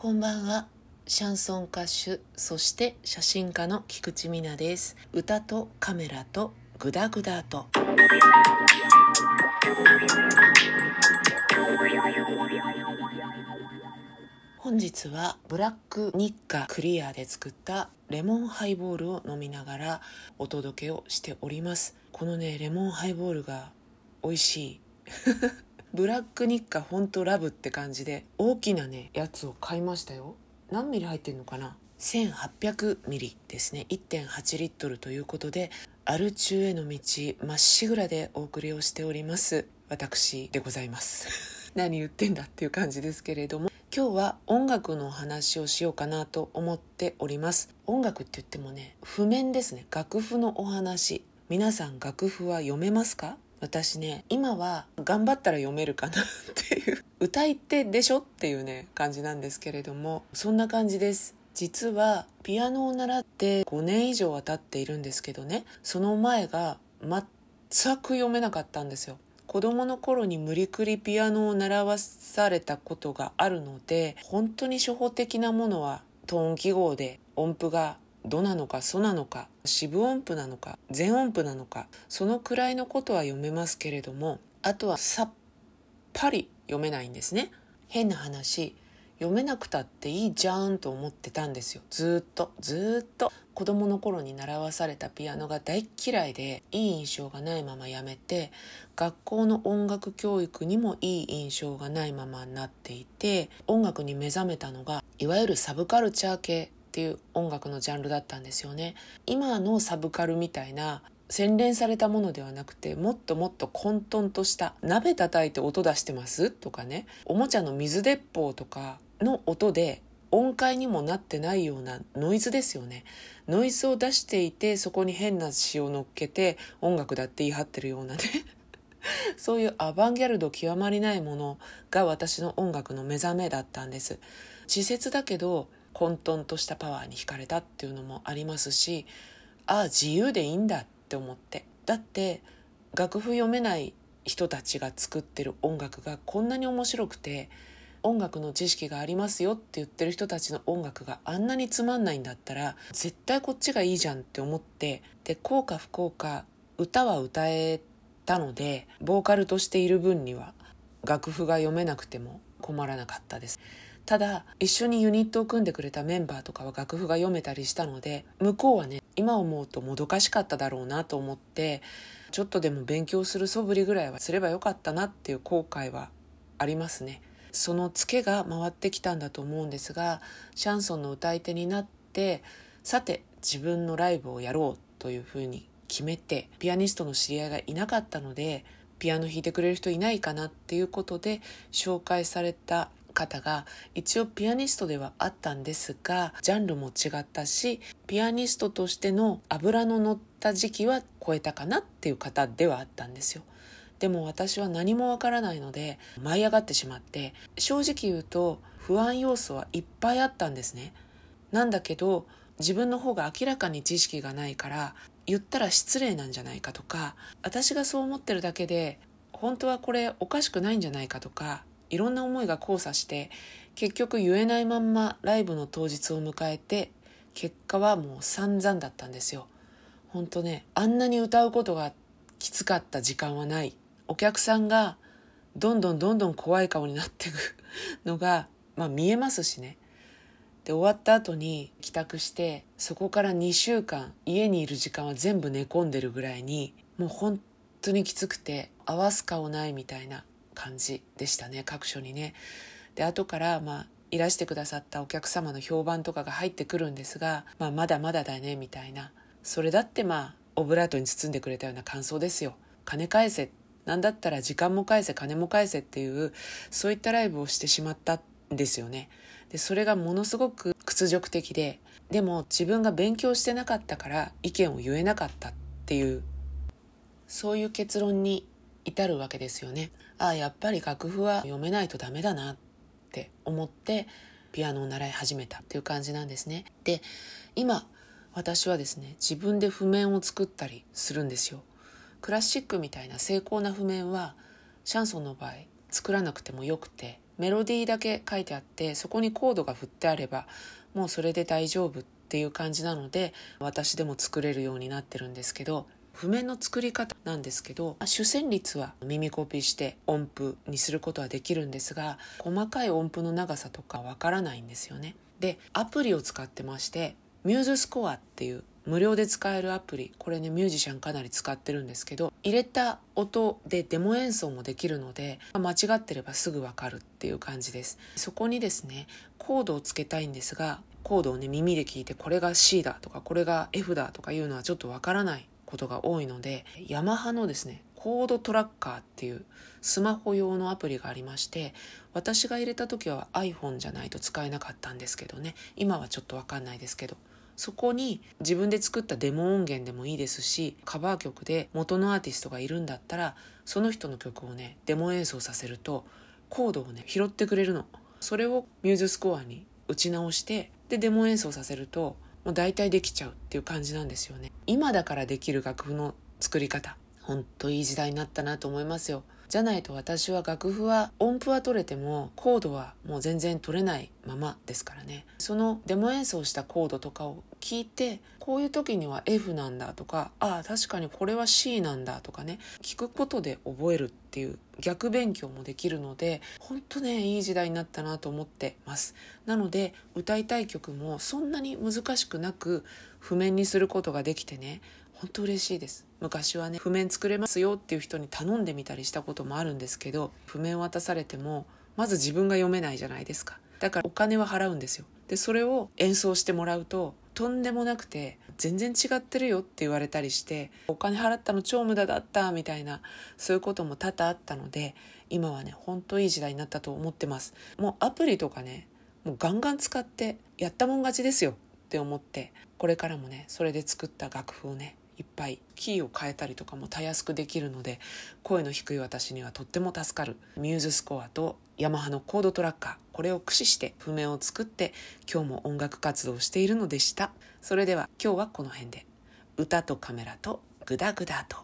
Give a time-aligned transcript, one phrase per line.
[0.00, 0.66] こんばんは。
[1.06, 4.96] シャンソン歌手、そして写真家の菊池美奈です。
[5.12, 7.66] 歌とカメラとグダグダと。
[14.56, 20.00] 本日はブラック日課クリアで作ったレモンハイボールを飲みながら
[20.38, 23.70] お届けをしておりますこのねレモンハイボールが
[24.22, 24.80] 美味しい
[25.92, 30.36] ブラック日課ほんとラブって感じで大きなねやつを買いましたよ。
[30.70, 33.86] 何ミリ入ってんのかな？1800ミリですね。
[33.88, 35.72] 1.8リットルということで
[36.04, 36.98] アル中への道
[37.44, 39.66] まっしぐらでお送りをしております。
[39.88, 41.72] 私でございます。
[41.74, 47.68] 何言ってんだっていう感じですけれども今日は音楽の話をしようかなと思っております。
[47.86, 49.86] 音楽って言ってもね譜面ですね。
[49.90, 51.24] 楽譜のお話。
[51.48, 53.36] 皆さん楽譜は読めますか？
[53.60, 56.24] 私ね今は頑張ったら読めるかなっ
[56.54, 61.34] ていう歌い手でしょっていうね感じなんですけれどもそんな感じです。
[61.52, 69.18] 実はピアノを習って5年以上は経っているんですけどねその前が全く読めなかったんですよ。
[69.46, 85.30] 子供の頃に無理くりピアノを習わされたことがあるので本当に初歩的なものはトーン記号で音符がドなのかソなのか四分音符なのか全音符なのかそのくらいのことは読めますけれどもあとはさっ
[86.12, 87.50] ぱり読めないんですね。
[87.88, 88.76] 変な話
[89.18, 91.82] 読めなくたっていいじゃんと思ってたんですよ。
[91.90, 93.32] ずっとずっと。
[93.52, 98.52] 子供の頃に習わされたピアノが大嫌いでいい印象がないままやめて
[98.96, 106.70] 学校の音楽教育にもいい印象がないままになっていて音楽に目覚めたのがいわゆるサブカルチャー系。
[106.90, 108.96] っていう音楽のジャンルだったんですよね。
[109.24, 116.50] 今のサブカルみたいな洗練されたものではなくてもっともっと混沌とした鍋叩いて音出してます？
[116.50, 117.06] とかね。
[117.26, 120.02] おもちゃの水鉄砲とかの音で
[120.32, 123.04] 音階にもなってないようなノイズですよね。
[123.46, 128.22] ノイズを出していてそこに変な詩を乗っけて音楽だって言い張ってるようなね。
[129.38, 131.58] そういうアバンギャルド極まりないもの
[131.92, 134.18] が私の音楽の目覚めだったんです。
[134.68, 139.06] 稚拙だけど混沌としたパワーに惹かれたっていうのもありますし
[139.66, 141.64] ああ自由でいいんだって思って。
[141.86, 142.42] だって
[142.94, 147.48] 楽譜読めない人たちが作ってる音楽がこんなに面白くて
[148.02, 156.44] 音楽の知識がありますよって言ってる人たちの音楽があんなにつまんないんだったら絶対こっちがいいじゃんって思ってで幸か不幸か
[156.78, 157.80] 歌は歌え
[158.24, 160.54] たのでボーカルとしている分には
[161.04, 163.58] 楽譜が読めなくても困らなかったです。
[164.10, 171.80] ただ一緒にユニットを組んでくれたメンバーとかは楽譜が読めたりしたので向こうはね今思うともどかしかっただろうなと思って
[172.32, 176.08] ちょっとでも勉強する素振りぐらいはすればよかったなっていう後悔は
[176.58, 177.22] ありますね。
[177.52, 180.20] そのツケが回ってきたんだと思うんですが
[180.56, 182.42] シャンソンの歌い手になって
[182.82, 188.64] さて自分のライブをやろうというふうに決めてピアニストの知り合いがいなかったので
[188.98, 203.42] ピアノ弾いてくれる人いないかなっていうことで紹介された方が一応ピアニストではあったんですがジャンルも違ったしピアニストとしての脂の乗った時期は超えたかなっていう方ではあったんですよ。
[203.98, 210.94] でも私は何もわからないので舞い上がってしまって正直言うと不安要素はいっぱいあったんですね。
[211.52, 212.26] なんだけど
[212.58, 214.94] 自分の方が明らかに知識がないから
[215.26, 218.98] 言ったら失礼なんじゃないかとか私がそう思ってるだけで
[219.32, 223.30] 本当はこれおかしくないんじゃないかとかいろんな思いが交差して
[223.74, 226.90] 結局言えないまんまライブの当日を迎えて
[227.34, 229.46] 結果はもう散々だったんですよ。
[230.08, 231.92] 本当ねあんなに歌うことが
[232.38, 233.76] きつかった時間はない。
[234.08, 234.96] お客さんが
[235.56, 237.36] どんどんどんどん怖い顔になっていく
[238.04, 239.76] のが、まあ、見えますしね。
[240.64, 247.40] で終わった後に帰宅してそこから2週間家にいる時間は全部寝込んでるぐらいにもう本
[247.80, 250.24] 当にきつくて合わす顔ないみたいな。
[250.60, 252.34] 感じでしたね各所にね。
[252.94, 259.10] で後からまあいらしてくださったお客様の評判とかが入ってくるんですが、まあ、まだまだだねみたいな。
[259.42, 262.56] それだってまあオブラートに包んでくれたような感想ですよ。
[262.84, 263.50] 金返せ。
[263.86, 266.34] なんだったら時間も返せ金も返せっていう
[266.70, 268.20] そういったライブをしてしまった
[268.52, 269.08] んですよね。
[269.48, 271.80] でそれがものすごく屈辱的で
[272.10, 275.52] でも自分が勉強してなかったから意見を言えなかったっ
[275.86, 276.22] ていう
[277.26, 278.46] そういう結論に
[278.90, 279.90] 至るわけですよね。
[280.18, 282.56] ああやっぱり楽譜は読めないとダメだなっ
[283.10, 284.06] て思って
[284.52, 286.64] ピアノを習い始めたっていう感じなんですね。
[286.84, 287.02] で
[287.56, 287.86] 今
[288.32, 291.62] 私はですね自分で譜面を作ったりするんですよ。
[292.20, 294.34] クラシックみたいな精巧な譜面は
[294.84, 295.52] シャンソンの場合
[295.90, 300.46] 作らなくてもよくてメロディーだけ書いてあってそこにコードが振ってあれば
[300.94, 315.14] もうそれで大丈夫っていう感じなので私でも作れるようになってるんですけど譜面の作り方なんですけど主旋律は耳コピーして音符にすることはできるんですが細かい音符の長さとかわからないんですよね。
[315.38, 327.98] でアプリを使ってましてミューズスコアっていう無料で使えるアプリこれねミュージシャンかなり使ってるんですけど入れた音でデモ演奏もできるので間違ってればすぐわかるっていう感じです。
[328.16, 329.06] そこにですね
[329.38, 335.46] コードをつけたいんですがコードをね耳で聞いてこれが C だとかこれが F だとかいうのはちょっとわからない。
[335.70, 339.44] ことが多いのでヤマハのですねコードトラッカーっていう
[339.82, 341.74] スマホ用のアプリがありまして
[342.14, 345.54] 私が入れた時は iPhone じゃないと使えなかったんですけどね。
[345.76, 347.16] 今はちょっとわかんないですけど。
[347.56, 356.06] そこに自分で作ったデモ音源でもいいですしカバー曲で元のアーティストがいるんだったらその人の曲をねデモ演奏させると
[356.48, 357.84] コードをね拾ってくれるの。
[358.18, 364.50] それをミューズスコアに打ち直してでデモ演奏させるともう大体できちゃうっていう感じなんですよね。
[364.66, 369.22] 今だからできる楽譜の作り方ほんといい時代になったなと思いますよ。
[369.50, 375.26] じゃないと私は楽譜は音符は取れてもコードはもう全然取れないままですからね。
[375.38, 389.16] そのデモ演奏したコードとかを聞いてこういう時には F なんだとかああ確かにこれは C なんだとかね聞くことで覚えるっていう逆勉強もできるので本当ねいい時代になったなと思ってます。
[389.46, 392.84] なので歌いたい曲もそんなに難しくなく
[393.18, 394.80] 譜面にすることができてね
[395.20, 396.06] 本当嬉しいです。
[396.20, 403.58] 昔はね譜面作れますよっていう人に頼んでみたりしたこともあるんですけど譜面渡されてもまず自分が読めないじゃないですか。
[403.80, 405.04] だからお金は払うんですよ。
[405.28, 413.02] でそれを演奏してもらうととんでもなくて全然違ってるよって言われたりしてお金払ったの超無駄だったみたいな
[413.36, 414.94] そういうことも多々あったので
[415.28, 417.52] 今はねほんといい時代になったと思ってます。
[417.78, 418.88] もうアプリとかね
[419.24, 421.54] もうガンガン使ってやったもん勝ちですよっ
[421.90, 428.00] て思ってこれからもねそれで作った楽譜をねいっぱいキーを変えたりとかもたやすくできるので
[428.42, 430.38] 声の低い私にはとっても助かる。
[430.56, 434.94] ミューズスコアとヤマハのコードトラッカーこれを駆使して譜面を作って
[435.30, 437.32] 今日も音楽活動をしているのでした。
[437.60, 439.04] それでは今日はこの辺で。
[439.58, 441.58] 歌とカメラとグダグダと。